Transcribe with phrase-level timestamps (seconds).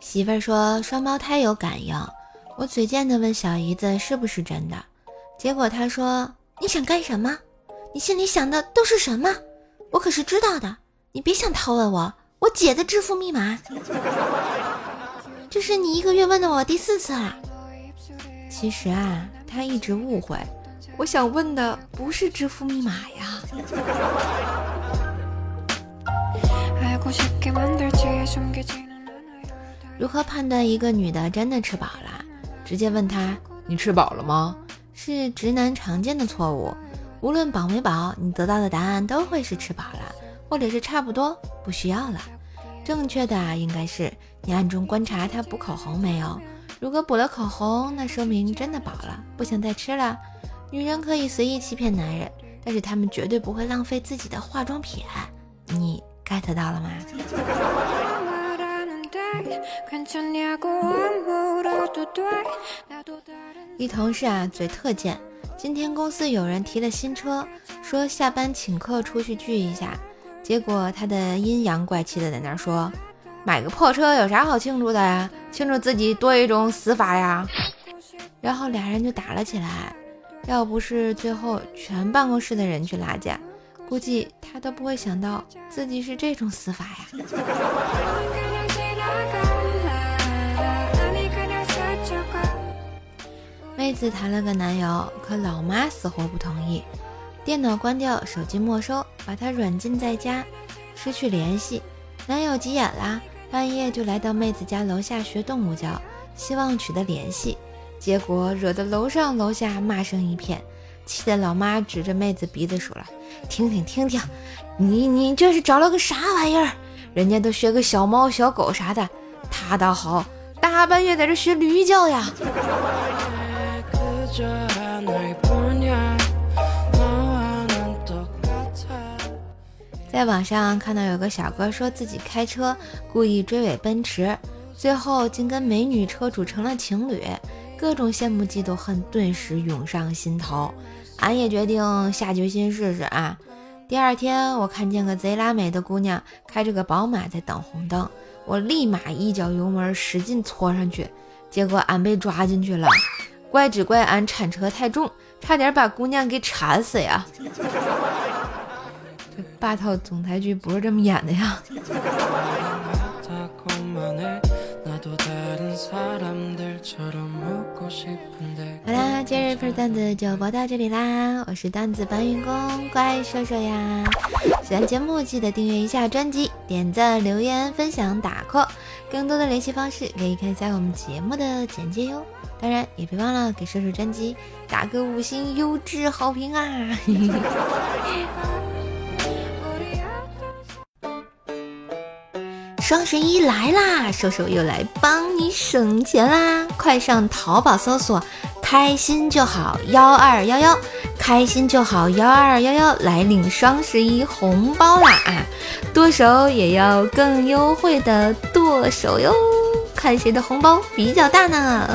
[0.00, 1.94] 媳妇儿说双胞胎有感应，
[2.56, 4.76] 我嘴贱的问小姨子是不是真的，
[5.36, 7.36] 结果她说你想干什么？
[7.92, 9.34] 你心里想的都是什么？
[9.90, 10.76] 我可是知道的，
[11.10, 13.58] 你别想逃问我，我姐的支付密码。
[15.50, 17.36] 这是你一个月问的我第四次了。
[18.48, 20.38] 其实啊，他一直误会，
[20.96, 23.40] 我想问的不是支付密码呀。
[29.98, 32.24] 如何判断一个女的真的吃饱了？
[32.64, 33.36] 直接问她
[33.66, 34.56] ：“你吃饱了吗？”
[34.94, 36.74] 是直男常见的错误。
[37.20, 40.14] 无论饱没饱，你得到的答案都会是吃饱了，
[40.48, 42.20] 或者是差不多，不需要了。
[42.84, 46.40] 正确的应该是你暗中观察她补口红没有。
[46.80, 50.18] 如果补了口红，那说明真的饱了，不想再吃了。
[50.74, 52.28] 女人可以随意欺骗男人，
[52.64, 55.04] 但是她们绝对不会浪费自己的化妆品。
[55.68, 56.90] 你 get 到了吗？
[63.78, 65.16] 一同事啊，嘴特贱。
[65.56, 67.46] 今天公司有人提了新车，
[67.80, 69.96] 说下班请客出去聚一下。
[70.42, 72.90] 结果他的阴阳怪气的在那说
[73.46, 75.30] ：“买个破车有啥好庆祝的呀？
[75.52, 77.46] 庆祝自己多一种死法呀！”
[78.42, 79.94] 然后俩人就打了起来。
[80.46, 83.38] 要不是最后全办公室的人去拉架，
[83.88, 87.08] 估计他都不会想到自己是这种死法呀。
[93.76, 96.82] 妹子谈了个男友，可老妈死活不同意，
[97.44, 100.44] 电脑关掉，手机没收，把她软禁在家，
[100.94, 101.82] 失去联系。
[102.26, 103.20] 男友急眼啦，
[103.50, 106.00] 半夜就来到妹子家楼下学动物叫，
[106.36, 107.58] 希望取得联系，
[108.04, 110.60] 结果惹得楼上楼下骂声一片，
[111.06, 113.06] 气得老妈指着妹子鼻子说了
[113.48, 114.20] ：“听听听听，
[114.76, 116.68] 你你这是找了个啥玩意儿？
[117.14, 119.08] 人家都学个小猫小狗啥的，
[119.50, 120.22] 他倒好，
[120.60, 122.30] 大半夜在这学驴叫呀！”
[130.12, 132.76] 在网上看到有个小哥说自己开车
[133.10, 134.36] 故意追尾奔驰，
[134.76, 137.24] 最后竟跟美女车主成了情侣，
[137.84, 140.72] 各种羡慕嫉妒恨顿时涌上心头。
[141.18, 143.36] 俺也决定下决心试试啊！
[143.86, 148.08] 第二天我看见个贼拉美的姑娘开着个宝马在等红灯，
[148.46, 151.06] 我立马一脚油门使劲搓上去，
[151.50, 152.88] 结果俺被抓进去了。
[153.50, 157.26] 怪只怪俺铲车太重，差点把姑娘给铲死呀！
[159.36, 161.62] 这霸道总裁剧不是这么演的呀。
[166.84, 167.00] 好
[168.92, 171.42] 啦，今日份段子就播到这里啦！
[171.46, 174.04] 我是段子搬运工怪兽兽呀！
[174.62, 178.68] 喜欢节目记得订阅一下专辑，点赞、留言、分享、打 call，
[179.10, 182.22] 更多的联系方式可以看一下我们节目的简介哟。
[182.60, 184.36] 当然也别忘了给射手专辑
[184.68, 186.68] 打个五星优质好评啊！
[192.86, 196.66] 双十一来啦，瘦瘦又来帮你省钱啦！
[196.76, 198.22] 快上淘宝搜索
[198.60, 200.78] “开心就好幺二幺幺”，
[201.18, 205.12] 开心就好幺二幺幺来领双十一红包啦！
[205.24, 205.32] 啊，
[205.94, 209.32] 剁手也要更优惠的剁手哟，
[209.96, 211.88] 看谁的红包比较大呢？